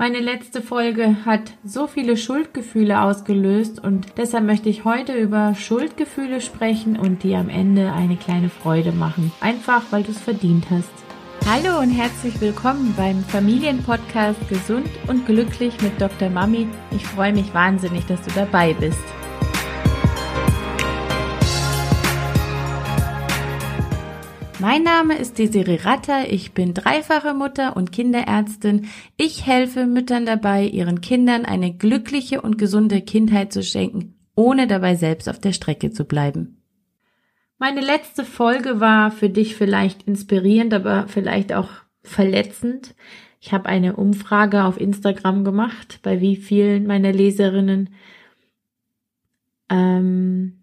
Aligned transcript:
Meine 0.00 0.20
letzte 0.20 0.62
Folge 0.62 1.26
hat 1.26 1.52
so 1.62 1.86
viele 1.86 2.16
Schuldgefühle 2.16 3.02
ausgelöst 3.02 3.84
und 3.84 4.06
deshalb 4.16 4.46
möchte 4.46 4.70
ich 4.70 4.86
heute 4.86 5.12
über 5.12 5.54
Schuldgefühle 5.54 6.40
sprechen 6.40 6.98
und 6.98 7.22
dir 7.22 7.36
am 7.36 7.50
Ende 7.50 7.92
eine 7.92 8.16
kleine 8.16 8.48
Freude 8.48 8.92
machen. 8.92 9.30
Einfach, 9.42 9.82
weil 9.90 10.02
du 10.02 10.12
es 10.12 10.18
verdient 10.18 10.70
hast. 10.70 10.88
Hallo 11.46 11.80
und 11.80 11.90
herzlich 11.90 12.40
willkommen 12.40 12.94
beim 12.96 13.22
Familienpodcast 13.24 14.48
Gesund 14.48 14.88
und 15.06 15.26
Glücklich 15.26 15.78
mit 15.82 16.00
Dr. 16.00 16.30
Mami. 16.30 16.66
Ich 16.92 17.04
freue 17.04 17.34
mich 17.34 17.52
wahnsinnig, 17.52 18.06
dass 18.06 18.22
du 18.22 18.30
dabei 18.34 18.72
bist. 18.72 19.04
Mein 24.60 24.82
Name 24.82 25.16
ist 25.16 25.38
Desiree 25.38 25.80
Ratter, 25.84 26.30
ich 26.30 26.52
bin 26.52 26.74
dreifache 26.74 27.32
Mutter 27.32 27.76
und 27.76 27.92
Kinderärztin. 27.92 28.88
Ich 29.16 29.46
helfe 29.46 29.86
Müttern 29.86 30.26
dabei, 30.26 30.66
ihren 30.66 31.00
Kindern 31.00 31.46
eine 31.46 31.72
glückliche 31.72 32.42
und 32.42 32.58
gesunde 32.58 33.00
Kindheit 33.00 33.54
zu 33.54 33.62
schenken, 33.62 34.16
ohne 34.34 34.66
dabei 34.66 34.96
selbst 34.96 35.30
auf 35.30 35.38
der 35.38 35.54
Strecke 35.54 35.92
zu 35.92 36.04
bleiben. 36.04 36.62
Meine 37.56 37.80
letzte 37.80 38.22
Folge 38.22 38.80
war 38.80 39.10
für 39.10 39.30
dich 39.30 39.56
vielleicht 39.56 40.02
inspirierend, 40.02 40.74
aber 40.74 41.08
vielleicht 41.08 41.54
auch 41.54 41.70
verletzend. 42.02 42.94
Ich 43.40 43.54
habe 43.54 43.66
eine 43.66 43.96
Umfrage 43.96 44.64
auf 44.64 44.78
Instagram 44.78 45.42
gemacht, 45.42 46.00
bei 46.02 46.20
wie 46.20 46.36
vielen 46.36 46.86
meiner 46.86 47.12
Leserinnen 47.12 47.94
ähm, 49.70 50.59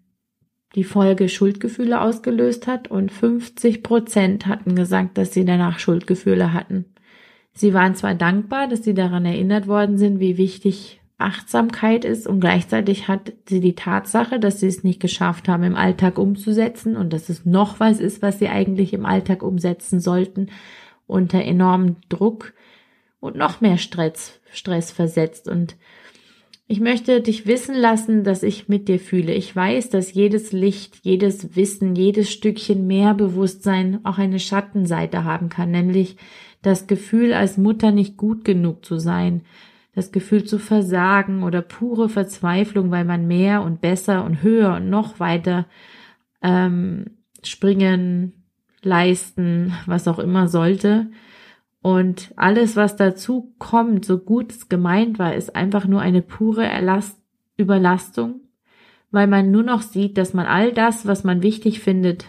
die 0.74 0.84
Folge 0.84 1.28
Schuldgefühle 1.28 2.00
ausgelöst 2.00 2.66
hat 2.66 2.88
und 2.90 3.10
50 3.10 3.82
Prozent 3.82 4.46
hatten 4.46 4.76
gesagt, 4.76 5.16
dass 5.18 5.32
sie 5.32 5.44
danach 5.44 5.78
Schuldgefühle 5.78 6.52
hatten. 6.52 6.84
Sie 7.52 7.74
waren 7.74 7.94
zwar 7.94 8.14
dankbar, 8.14 8.68
dass 8.68 8.84
sie 8.84 8.94
daran 8.94 9.24
erinnert 9.24 9.66
worden 9.66 9.98
sind, 9.98 10.20
wie 10.20 10.36
wichtig 10.36 11.00
Achtsamkeit 11.18 12.04
ist 12.04 12.28
und 12.28 12.38
gleichzeitig 12.38 13.08
hat 13.08 13.32
sie 13.46 13.60
die 13.60 13.74
Tatsache, 13.74 14.38
dass 14.38 14.60
sie 14.60 14.68
es 14.68 14.84
nicht 14.84 15.00
geschafft 15.00 15.48
haben, 15.48 15.64
im 15.64 15.74
Alltag 15.74 16.16
umzusetzen 16.16 16.96
und 16.96 17.12
dass 17.12 17.28
es 17.28 17.44
noch 17.44 17.80
was 17.80 17.98
ist, 17.98 18.22
was 18.22 18.38
sie 18.38 18.48
eigentlich 18.48 18.92
im 18.92 19.04
Alltag 19.04 19.42
umsetzen 19.42 19.98
sollten, 19.98 20.50
unter 21.08 21.42
enormem 21.42 21.96
Druck 22.08 22.52
und 23.18 23.36
noch 23.36 23.60
mehr 23.60 23.78
Stress, 23.78 24.40
Stress 24.52 24.92
versetzt 24.92 25.48
und 25.48 25.76
ich 26.70 26.80
möchte 26.80 27.22
dich 27.22 27.46
wissen 27.46 27.74
lassen, 27.74 28.24
dass 28.24 28.42
ich 28.42 28.68
mit 28.68 28.88
dir 28.88 29.00
fühle. 29.00 29.32
Ich 29.32 29.56
weiß, 29.56 29.88
dass 29.88 30.12
jedes 30.12 30.52
Licht, 30.52 30.98
jedes 31.02 31.56
Wissen, 31.56 31.96
jedes 31.96 32.30
Stückchen 32.30 32.86
mehr 32.86 33.14
Bewusstsein 33.14 34.04
auch 34.04 34.18
eine 34.18 34.38
Schattenseite 34.38 35.24
haben 35.24 35.48
kann, 35.48 35.70
nämlich 35.70 36.18
das 36.60 36.86
Gefühl, 36.86 37.32
als 37.32 37.56
Mutter 37.56 37.90
nicht 37.90 38.18
gut 38.18 38.44
genug 38.44 38.84
zu 38.84 38.98
sein, 38.98 39.42
das 39.94 40.12
Gefühl 40.12 40.44
zu 40.44 40.58
versagen 40.58 41.42
oder 41.42 41.62
pure 41.62 42.10
Verzweiflung, 42.10 42.90
weil 42.90 43.06
man 43.06 43.26
mehr 43.26 43.62
und 43.62 43.80
besser 43.80 44.24
und 44.24 44.42
höher 44.42 44.74
und 44.74 44.90
noch 44.90 45.20
weiter 45.20 45.66
ähm, 46.42 47.06
springen, 47.42 48.44
leisten, 48.82 49.72
was 49.86 50.06
auch 50.06 50.18
immer 50.18 50.48
sollte. 50.48 51.06
Und 51.80 52.32
alles, 52.36 52.76
was 52.76 52.96
dazu 52.96 53.54
kommt, 53.58 54.04
so 54.04 54.18
gut 54.18 54.52
es 54.52 54.68
gemeint 54.68 55.18
war, 55.18 55.34
ist 55.34 55.54
einfach 55.54 55.86
nur 55.86 56.00
eine 56.00 56.22
pure 56.22 56.66
Erlast 56.66 57.16
Überlastung, 57.56 58.40
weil 59.10 59.26
man 59.26 59.50
nur 59.50 59.62
noch 59.62 59.82
sieht, 59.82 60.18
dass 60.18 60.34
man 60.34 60.46
all 60.46 60.72
das, 60.72 61.06
was 61.06 61.24
man 61.24 61.42
wichtig 61.42 61.80
findet, 61.80 62.26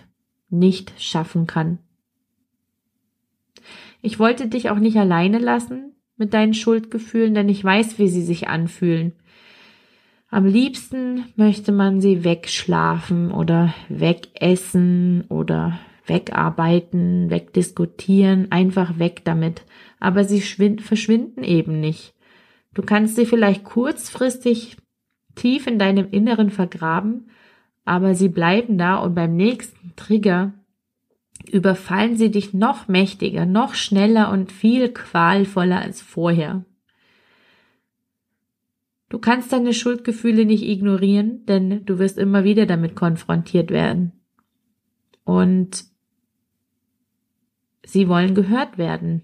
nicht 0.50 0.94
schaffen 0.98 1.48
kann. 1.48 1.80
Ich 4.02 4.20
wollte 4.20 4.48
dich 4.48 4.70
auch 4.70 4.80
nicht 4.80 4.98
alleine 4.98 5.40
lassen 5.40 5.94
mit 6.18 6.34
deinen 6.34 6.54
Schuldgefühlen, 6.54 7.34
denn 7.34 7.50
ich 7.50 7.64
weiß, 7.64 8.00
wie 8.00 8.08
sie 8.08 8.22
sich 8.24 8.48
anfühlen. 8.48 9.14
Am 10.30 10.46
liebsten 10.46 11.26
möchte 11.36 11.72
man 11.72 12.02
sie 12.02 12.24
wegschlafen 12.24 13.32
oder 13.32 13.74
wegessen 13.90 15.26
oder 15.28 15.80
wegarbeiten, 16.10 17.30
wegdiskutieren, 17.30 18.52
einfach 18.52 19.00
weg 19.00 19.22
damit. 19.24 19.64
Aber 20.00 20.24
sie 20.24 20.42
verschwinden 20.42 21.44
eben 21.44 21.80
nicht. 21.80 22.14
Du 22.74 22.82
kannst 22.82 23.16
sie 23.16 23.26
vielleicht 23.26 23.64
kurzfristig 23.64 24.78
tief 25.36 25.68
in 25.68 25.80
deinem 25.80 26.10
Inneren 26.12 26.50
vergraben, 26.50 27.30
aber 27.86 28.14
sie 28.16 28.30
bleiben 28.30 28.78
da 28.78 28.98
und 28.98 29.16
beim 29.16 29.36
nächsten 29.36 29.94
Trigger 29.96 30.54
überfallen 31.52 32.18
sie 32.18 32.32
dich 32.32 32.54
noch 32.54 32.88
mächtiger, 32.88 33.46
noch 33.46 33.74
schneller 33.74 34.32
und 34.32 34.52
viel 34.52 34.90
qualvoller 34.90 35.80
als 35.82 36.02
vorher. 36.02 36.66
Du 39.10 39.18
kannst 39.18 39.52
deine 39.52 39.74
Schuldgefühle 39.74 40.46
nicht 40.46 40.64
ignorieren, 40.64 41.46
denn 41.48 41.84
du 41.86 41.98
wirst 41.98 42.20
immer 42.20 42.44
wieder 42.44 42.68
damit 42.68 42.96
konfrontiert 42.96 43.72
werden. 43.72 44.12
Und 45.24 45.86
Sie 47.84 48.08
wollen 48.08 48.36
gehört 48.36 48.78
werden. 48.78 49.24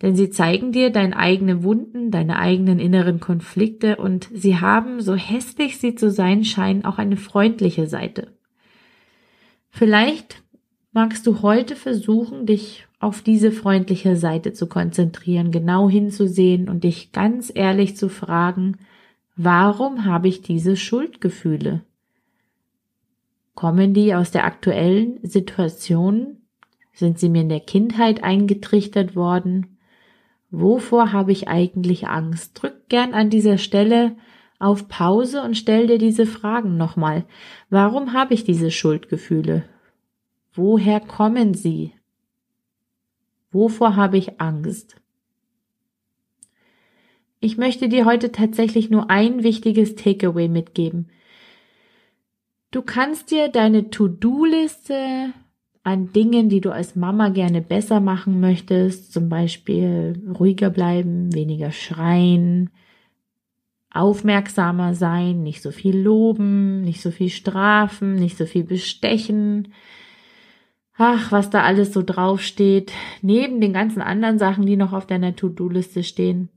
Denn 0.00 0.14
sie 0.14 0.30
zeigen 0.30 0.70
dir 0.70 0.90
deine 0.90 1.16
eigenen 1.16 1.64
Wunden, 1.64 2.10
deine 2.10 2.38
eigenen 2.38 2.78
inneren 2.78 3.18
Konflikte 3.18 3.96
und 3.96 4.28
sie 4.32 4.58
haben, 4.58 5.00
so 5.00 5.14
hässlich 5.14 5.78
sie 5.78 5.96
zu 5.96 6.10
sein 6.10 6.44
scheinen, 6.44 6.84
auch 6.84 6.98
eine 6.98 7.16
freundliche 7.16 7.88
Seite. 7.88 8.28
Vielleicht 9.70 10.42
magst 10.92 11.26
du 11.26 11.42
heute 11.42 11.76
versuchen, 11.76 12.46
dich 12.46 12.86
auf 13.00 13.22
diese 13.22 13.52
freundliche 13.52 14.16
Seite 14.16 14.52
zu 14.52 14.66
konzentrieren, 14.66 15.52
genau 15.52 15.88
hinzusehen 15.88 16.68
und 16.68 16.84
dich 16.84 17.12
ganz 17.12 17.52
ehrlich 17.54 17.96
zu 17.96 18.08
fragen, 18.08 18.78
warum 19.36 20.04
habe 20.04 20.28
ich 20.28 20.42
diese 20.42 20.76
Schuldgefühle? 20.76 21.82
Kommen 23.54 23.94
die 23.94 24.14
aus 24.14 24.30
der 24.30 24.44
aktuellen 24.44 25.18
Situation, 25.22 26.37
sind 26.98 27.20
sie 27.20 27.28
mir 27.28 27.42
in 27.42 27.48
der 27.48 27.60
Kindheit 27.60 28.24
eingetrichtert 28.24 29.14
worden? 29.14 29.78
Wovor 30.50 31.12
habe 31.12 31.30
ich 31.30 31.46
eigentlich 31.46 32.08
Angst? 32.08 32.60
Drück 32.60 32.88
gern 32.88 33.14
an 33.14 33.30
dieser 33.30 33.56
Stelle 33.56 34.16
auf 34.58 34.88
Pause 34.88 35.42
und 35.42 35.56
stell 35.56 35.86
dir 35.86 35.98
diese 35.98 36.26
Fragen 36.26 36.76
nochmal. 36.76 37.24
Warum 37.70 38.14
habe 38.14 38.34
ich 38.34 38.42
diese 38.42 38.72
Schuldgefühle? 38.72 39.64
Woher 40.54 40.98
kommen 40.98 41.54
sie? 41.54 41.92
Wovor 43.52 43.94
habe 43.94 44.18
ich 44.18 44.40
Angst? 44.40 44.96
Ich 47.38 47.58
möchte 47.58 47.88
dir 47.88 48.06
heute 48.06 48.32
tatsächlich 48.32 48.90
nur 48.90 49.08
ein 49.08 49.44
wichtiges 49.44 49.94
Takeaway 49.94 50.48
mitgeben. 50.48 51.10
Du 52.72 52.82
kannst 52.82 53.30
dir 53.30 53.48
deine 53.48 53.90
To-Do-Liste 53.90 55.32
an 55.82 56.12
Dingen, 56.12 56.48
die 56.48 56.60
du 56.60 56.70
als 56.70 56.96
Mama 56.96 57.28
gerne 57.30 57.62
besser 57.62 58.00
machen 58.00 58.40
möchtest, 58.40 59.12
zum 59.12 59.28
Beispiel 59.28 60.20
ruhiger 60.38 60.70
bleiben, 60.70 61.32
weniger 61.34 61.70
schreien, 61.70 62.70
aufmerksamer 63.90 64.94
sein, 64.94 65.42
nicht 65.42 65.62
so 65.62 65.70
viel 65.70 65.98
loben, 65.98 66.82
nicht 66.82 67.00
so 67.00 67.10
viel 67.10 67.30
strafen, 67.30 68.16
nicht 68.16 68.36
so 68.36 68.46
viel 68.46 68.64
bestechen. 68.64 69.72
Ach, 70.96 71.32
was 71.32 71.48
da 71.50 71.62
alles 71.62 71.92
so 71.92 72.02
draufsteht, 72.02 72.92
neben 73.22 73.60
den 73.60 73.72
ganzen 73.72 74.02
anderen 74.02 74.38
Sachen, 74.38 74.66
die 74.66 74.76
noch 74.76 74.92
auf 74.92 75.06
deiner 75.06 75.34
To-Do-Liste 75.34 76.02
stehen. 76.02 76.50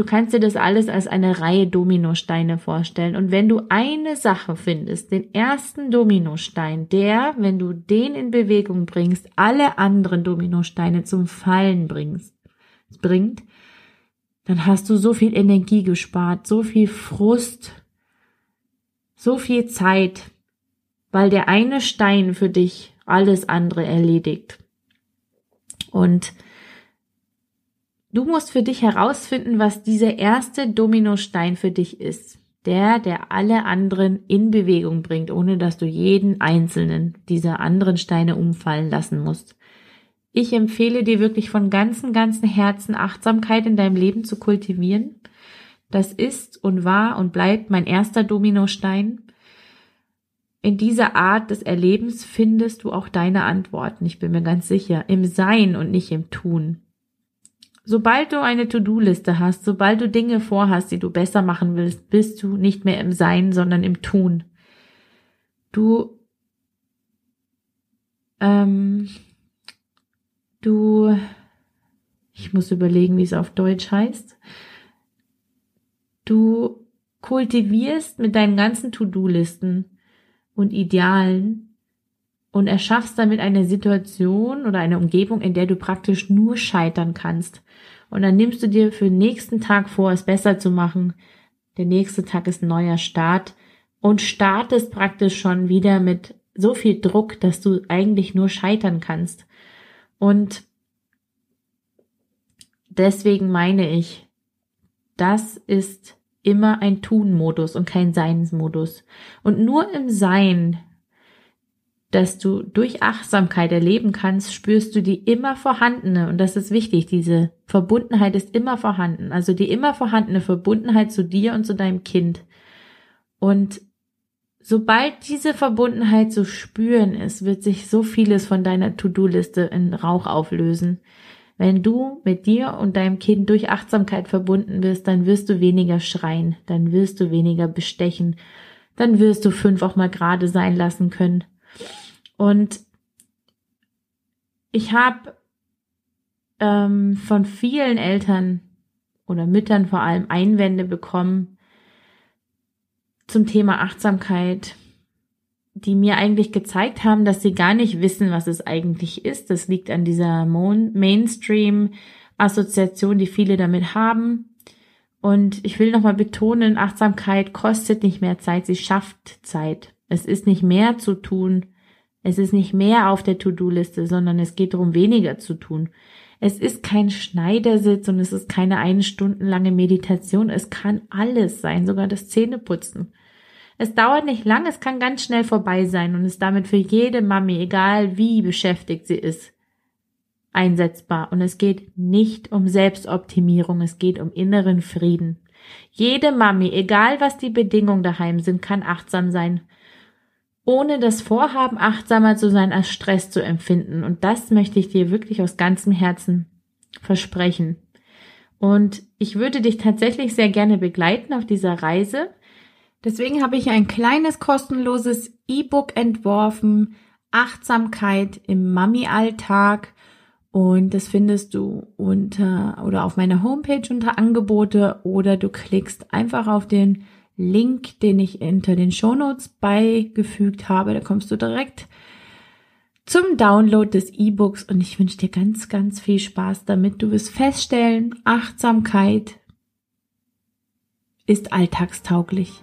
Du 0.00 0.06
kannst 0.06 0.32
dir 0.32 0.40
das 0.40 0.56
alles 0.56 0.88
als 0.88 1.06
eine 1.06 1.40
Reihe 1.40 1.66
Dominosteine 1.66 2.56
vorstellen. 2.56 3.16
Und 3.16 3.30
wenn 3.30 3.50
du 3.50 3.60
eine 3.68 4.16
Sache 4.16 4.56
findest, 4.56 5.12
den 5.12 5.34
ersten 5.34 5.90
Dominostein, 5.90 6.88
der, 6.88 7.34
wenn 7.36 7.58
du 7.58 7.74
den 7.74 8.14
in 8.14 8.30
Bewegung 8.30 8.86
bringst, 8.86 9.28
alle 9.36 9.76
anderen 9.76 10.24
Dominosteine 10.24 11.04
zum 11.04 11.26
Fallen 11.26 11.86
bringst, 11.86 12.34
bringt, 13.02 13.42
dann 14.46 14.64
hast 14.64 14.88
du 14.88 14.96
so 14.96 15.12
viel 15.12 15.36
Energie 15.36 15.82
gespart, 15.82 16.46
so 16.46 16.62
viel 16.62 16.88
Frust, 16.88 17.74
so 19.16 19.36
viel 19.36 19.66
Zeit, 19.66 20.30
weil 21.12 21.28
der 21.28 21.46
eine 21.46 21.82
Stein 21.82 22.32
für 22.32 22.48
dich 22.48 22.94
alles 23.04 23.50
andere 23.50 23.84
erledigt. 23.84 24.58
Und 25.90 26.32
Du 28.12 28.24
musst 28.24 28.50
für 28.50 28.62
dich 28.62 28.82
herausfinden, 28.82 29.58
was 29.58 29.84
dieser 29.84 30.18
erste 30.18 30.68
Dominostein 30.68 31.56
für 31.56 31.70
dich 31.70 32.00
ist. 32.00 32.38
Der, 32.66 32.98
der 32.98 33.32
alle 33.32 33.64
anderen 33.64 34.24
in 34.26 34.50
Bewegung 34.50 35.02
bringt, 35.02 35.30
ohne 35.30 35.56
dass 35.56 35.78
du 35.78 35.86
jeden 35.86 36.40
einzelnen 36.40 37.14
dieser 37.28 37.60
anderen 37.60 37.96
Steine 37.96 38.36
umfallen 38.36 38.90
lassen 38.90 39.20
musst. 39.20 39.56
Ich 40.32 40.52
empfehle 40.52 41.02
dir 41.02 41.20
wirklich 41.20 41.50
von 41.50 41.70
ganzem, 41.70 42.12
ganzem 42.12 42.48
Herzen 42.48 42.94
Achtsamkeit 42.94 43.64
in 43.64 43.76
deinem 43.76 43.96
Leben 43.96 44.24
zu 44.24 44.38
kultivieren. 44.38 45.20
Das 45.90 46.12
ist 46.12 46.62
und 46.62 46.84
war 46.84 47.18
und 47.18 47.32
bleibt 47.32 47.70
mein 47.70 47.86
erster 47.86 48.24
Dominostein. 48.24 49.22
In 50.60 50.76
dieser 50.76 51.16
Art 51.16 51.50
des 51.50 51.62
Erlebens 51.62 52.24
findest 52.24 52.84
du 52.84 52.92
auch 52.92 53.08
deine 53.08 53.44
Antworten, 53.44 54.04
ich 54.04 54.18
bin 54.18 54.32
mir 54.32 54.42
ganz 54.42 54.68
sicher, 54.68 55.08
im 55.08 55.24
Sein 55.24 55.74
und 55.74 55.90
nicht 55.90 56.12
im 56.12 56.28
Tun. 56.30 56.82
Sobald 57.84 58.32
du 58.32 58.40
eine 58.40 58.68
To-Do-Liste 58.68 59.38
hast, 59.38 59.64
sobald 59.64 60.00
du 60.00 60.08
Dinge 60.08 60.40
vorhast, 60.40 60.90
die 60.90 60.98
du 60.98 61.10
besser 61.10 61.42
machen 61.42 61.76
willst, 61.76 62.10
bist 62.10 62.42
du 62.42 62.56
nicht 62.56 62.84
mehr 62.84 63.00
im 63.00 63.12
Sein, 63.12 63.52
sondern 63.52 63.82
im 63.82 64.02
Tun. 64.02 64.44
Du, 65.72 66.18
ähm, 68.40 69.08
du, 70.60 71.16
ich 72.32 72.52
muss 72.52 72.70
überlegen, 72.70 73.16
wie 73.16 73.22
es 73.22 73.32
auf 73.32 73.50
Deutsch 73.50 73.90
heißt. 73.90 74.36
Du 76.24 76.86
kultivierst 77.20 78.18
mit 78.18 78.34
deinen 78.34 78.56
ganzen 78.56 78.92
To-Do-Listen 78.92 79.98
und 80.54 80.72
Idealen 80.72 81.69
und 82.52 82.66
erschaffst 82.66 83.18
damit 83.18 83.40
eine 83.40 83.64
Situation 83.64 84.66
oder 84.66 84.78
eine 84.78 84.98
Umgebung, 84.98 85.40
in 85.40 85.54
der 85.54 85.66
du 85.66 85.76
praktisch 85.76 86.30
nur 86.30 86.56
scheitern 86.56 87.14
kannst. 87.14 87.62
Und 88.10 88.22
dann 88.22 88.36
nimmst 88.36 88.62
du 88.62 88.68
dir 88.68 88.92
für 88.92 89.04
den 89.04 89.18
nächsten 89.18 89.60
Tag 89.60 89.88
vor, 89.88 90.10
es 90.10 90.24
besser 90.24 90.58
zu 90.58 90.70
machen. 90.70 91.14
Der 91.76 91.84
nächste 91.86 92.24
Tag 92.24 92.48
ist 92.48 92.62
ein 92.62 92.68
neuer 92.68 92.98
Start 92.98 93.54
und 94.00 94.20
startest 94.20 94.90
praktisch 94.90 95.40
schon 95.40 95.68
wieder 95.68 96.00
mit 96.00 96.34
so 96.54 96.74
viel 96.74 97.00
Druck, 97.00 97.40
dass 97.40 97.60
du 97.60 97.82
eigentlich 97.88 98.34
nur 98.34 98.48
scheitern 98.48 98.98
kannst. 99.00 99.46
Und 100.18 100.64
deswegen 102.88 103.50
meine 103.50 103.90
ich, 103.90 104.28
das 105.16 105.56
ist 105.56 106.18
immer 106.42 106.82
ein 106.82 107.02
Tun-Modus 107.02 107.76
und 107.76 107.86
kein 107.86 108.12
Seinsmodus. 108.12 109.04
Und 109.42 109.60
nur 109.60 109.92
im 109.92 110.08
Sein, 110.08 110.78
dass 112.10 112.38
du 112.38 112.62
durch 112.62 113.02
Achtsamkeit 113.02 113.70
erleben 113.70 114.10
kannst, 114.10 114.52
spürst 114.52 114.96
du 114.96 115.02
die 115.02 115.16
immer 115.16 115.54
vorhandene, 115.54 116.28
und 116.28 116.38
das 116.38 116.56
ist 116.56 116.72
wichtig, 116.72 117.06
diese 117.06 117.52
Verbundenheit 117.66 118.34
ist 118.34 118.54
immer 118.54 118.76
vorhanden, 118.76 119.30
also 119.30 119.52
die 119.52 119.70
immer 119.70 119.94
vorhandene 119.94 120.40
Verbundenheit 120.40 121.12
zu 121.12 121.24
dir 121.24 121.54
und 121.54 121.64
zu 121.64 121.74
deinem 121.74 122.02
Kind. 122.02 122.44
Und 123.38 123.80
sobald 124.60 125.28
diese 125.28 125.54
Verbundenheit 125.54 126.32
zu 126.32 126.44
spüren 126.44 127.14
ist, 127.14 127.44
wird 127.44 127.62
sich 127.62 127.88
so 127.88 128.02
vieles 128.02 128.44
von 128.44 128.64
deiner 128.64 128.96
To-Do-Liste 128.96 129.62
in 129.62 129.94
Rauch 129.94 130.26
auflösen. 130.26 130.98
Wenn 131.58 131.82
du 131.82 132.22
mit 132.24 132.46
dir 132.46 132.78
und 132.80 132.96
deinem 132.96 133.20
Kind 133.20 133.48
durch 133.50 133.70
Achtsamkeit 133.70 134.26
verbunden 134.26 134.80
bist, 134.80 135.06
dann 135.06 135.26
wirst 135.26 135.48
du 135.48 135.60
weniger 135.60 136.00
schreien, 136.00 136.56
dann 136.66 136.90
wirst 136.90 137.20
du 137.20 137.30
weniger 137.30 137.68
bestechen, 137.68 138.36
dann 138.96 139.20
wirst 139.20 139.44
du 139.44 139.50
fünf 139.50 139.82
auch 139.82 139.94
mal 139.94 140.10
gerade 140.10 140.48
sein 140.48 140.74
lassen 140.74 141.10
können. 141.10 141.44
Und 142.36 142.80
ich 144.72 144.92
habe 144.92 145.36
ähm, 146.58 147.16
von 147.16 147.44
vielen 147.44 147.98
Eltern 147.98 148.62
oder 149.26 149.46
Müttern 149.46 149.86
vor 149.86 150.00
allem 150.00 150.26
Einwände 150.28 150.84
bekommen 150.84 151.58
zum 153.26 153.46
Thema 153.46 153.80
Achtsamkeit, 153.80 154.76
die 155.74 155.94
mir 155.94 156.16
eigentlich 156.16 156.52
gezeigt 156.52 157.04
haben, 157.04 157.24
dass 157.24 157.42
sie 157.42 157.54
gar 157.54 157.74
nicht 157.74 158.00
wissen, 158.00 158.30
was 158.30 158.46
es 158.46 158.66
eigentlich 158.66 159.24
ist. 159.24 159.50
Das 159.50 159.68
liegt 159.68 159.90
an 159.90 160.04
dieser 160.04 160.46
Mainstream-Assoziation, 160.46 163.18
die 163.18 163.26
viele 163.26 163.56
damit 163.56 163.94
haben. 163.94 164.56
Und 165.20 165.64
ich 165.64 165.78
will 165.78 165.92
nochmal 165.92 166.14
betonen, 166.14 166.78
Achtsamkeit 166.78 167.52
kostet 167.52 168.02
nicht 168.02 168.20
mehr 168.20 168.38
Zeit, 168.38 168.66
sie 168.66 168.76
schafft 168.76 169.46
Zeit. 169.46 169.94
Es 170.10 170.26
ist 170.26 170.46
nicht 170.46 170.62
mehr 170.62 170.98
zu 170.98 171.14
tun, 171.14 171.66
es 172.22 172.36
ist 172.36 172.52
nicht 172.52 172.74
mehr 172.74 173.10
auf 173.10 173.22
der 173.22 173.38
To-Do-Liste, 173.38 174.06
sondern 174.06 174.38
es 174.38 174.56
geht 174.56 174.74
darum, 174.74 174.92
weniger 174.92 175.38
zu 175.38 175.54
tun. 175.54 175.88
Es 176.40 176.58
ist 176.58 176.82
kein 176.82 177.10
Schneidersitz 177.10 178.08
und 178.08 178.18
es 178.18 178.32
ist 178.32 178.48
keine 178.48 178.78
eine 178.78 179.02
Stunden 179.02 179.46
lange 179.46 179.70
Meditation. 179.70 180.50
Es 180.50 180.68
kann 180.68 181.02
alles 181.10 181.60
sein, 181.60 181.86
sogar 181.86 182.08
das 182.08 182.28
Zähneputzen. 182.28 183.12
Es 183.78 183.94
dauert 183.94 184.26
nicht 184.26 184.44
lang, 184.44 184.66
es 184.66 184.80
kann 184.80 185.00
ganz 185.00 185.24
schnell 185.24 185.44
vorbei 185.44 185.86
sein 185.86 186.14
und 186.14 186.24
ist 186.24 186.42
damit 186.42 186.68
für 186.68 186.76
jede 186.76 187.22
Mami, 187.22 187.58
egal 187.58 188.18
wie 188.18 188.42
beschäftigt 188.42 189.06
sie 189.06 189.16
ist, 189.16 189.54
einsetzbar. 190.52 191.32
Und 191.32 191.40
es 191.40 191.56
geht 191.56 191.96
nicht 191.96 192.52
um 192.52 192.68
Selbstoptimierung, 192.68 193.80
es 193.80 193.98
geht 193.98 194.18
um 194.18 194.32
inneren 194.32 194.82
Frieden. 194.82 195.38
Jede 195.92 196.32
Mami, 196.32 196.70
egal 196.72 197.20
was 197.20 197.38
die 197.38 197.50
Bedingungen 197.50 198.02
daheim 198.02 198.40
sind, 198.40 198.60
kann 198.60 198.82
achtsam 198.82 199.30
sein, 199.30 199.62
ohne 200.70 201.00
das 201.00 201.20
Vorhaben, 201.20 201.78
achtsamer 201.78 202.36
zu 202.36 202.48
sein, 202.48 202.72
als 202.72 202.88
Stress 202.88 203.28
zu 203.32 203.42
empfinden. 203.42 204.04
Und 204.04 204.22
das 204.22 204.52
möchte 204.52 204.78
ich 204.78 204.88
dir 204.88 205.10
wirklich 205.10 205.42
aus 205.42 205.56
ganzem 205.56 205.92
Herzen 205.92 206.46
versprechen. 207.02 207.82
Und 208.60 209.02
ich 209.18 209.34
würde 209.34 209.62
dich 209.62 209.78
tatsächlich 209.78 210.32
sehr 210.32 210.48
gerne 210.48 210.78
begleiten 210.78 211.34
auf 211.34 211.44
dieser 211.44 211.82
Reise. 211.82 212.28
Deswegen 213.02 213.42
habe 213.42 213.56
ich 213.56 213.68
ein 213.68 213.88
kleines 213.88 214.38
kostenloses 214.38 215.36
E-Book 215.48 215.96
entworfen, 215.96 216.94
Achtsamkeit 217.32 218.40
im 218.46 218.72
Mami-Alltag. 218.72 219.92
Und 220.52 220.94
das 220.94 221.08
findest 221.08 221.54
du 221.54 221.88
unter 221.96 222.84
oder 222.86 223.04
auf 223.04 223.16
meiner 223.16 223.42
Homepage 223.42 223.88
unter 223.90 224.18
Angebote 224.18 225.00
oder 225.02 225.36
du 225.36 225.48
klickst 225.48 226.14
einfach 226.14 226.46
auf 226.46 226.68
den 226.68 227.06
Link, 227.36 228.00
den 228.00 228.18
ich 228.18 228.40
unter 228.40 228.76
den 228.76 228.92
Shownotes 228.92 229.48
beigefügt 229.48 230.68
habe. 230.68 230.94
Da 230.94 231.00
kommst 231.00 231.30
du 231.30 231.36
direkt 231.36 231.88
zum 233.06 233.36
Download 233.36 233.90
des 233.90 234.10
E-Books 234.10 234.64
und 234.64 234.80
ich 234.80 234.98
wünsche 234.98 235.16
dir 235.16 235.30
ganz, 235.30 235.68
ganz 235.68 236.00
viel 236.00 236.18
Spaß 236.18 236.64
damit. 236.64 237.02
Du 237.02 237.10
wirst 237.10 237.30
feststellen, 237.30 238.14
Achtsamkeit 238.24 239.38
ist 241.26 241.52
alltagstauglich. 241.52 242.62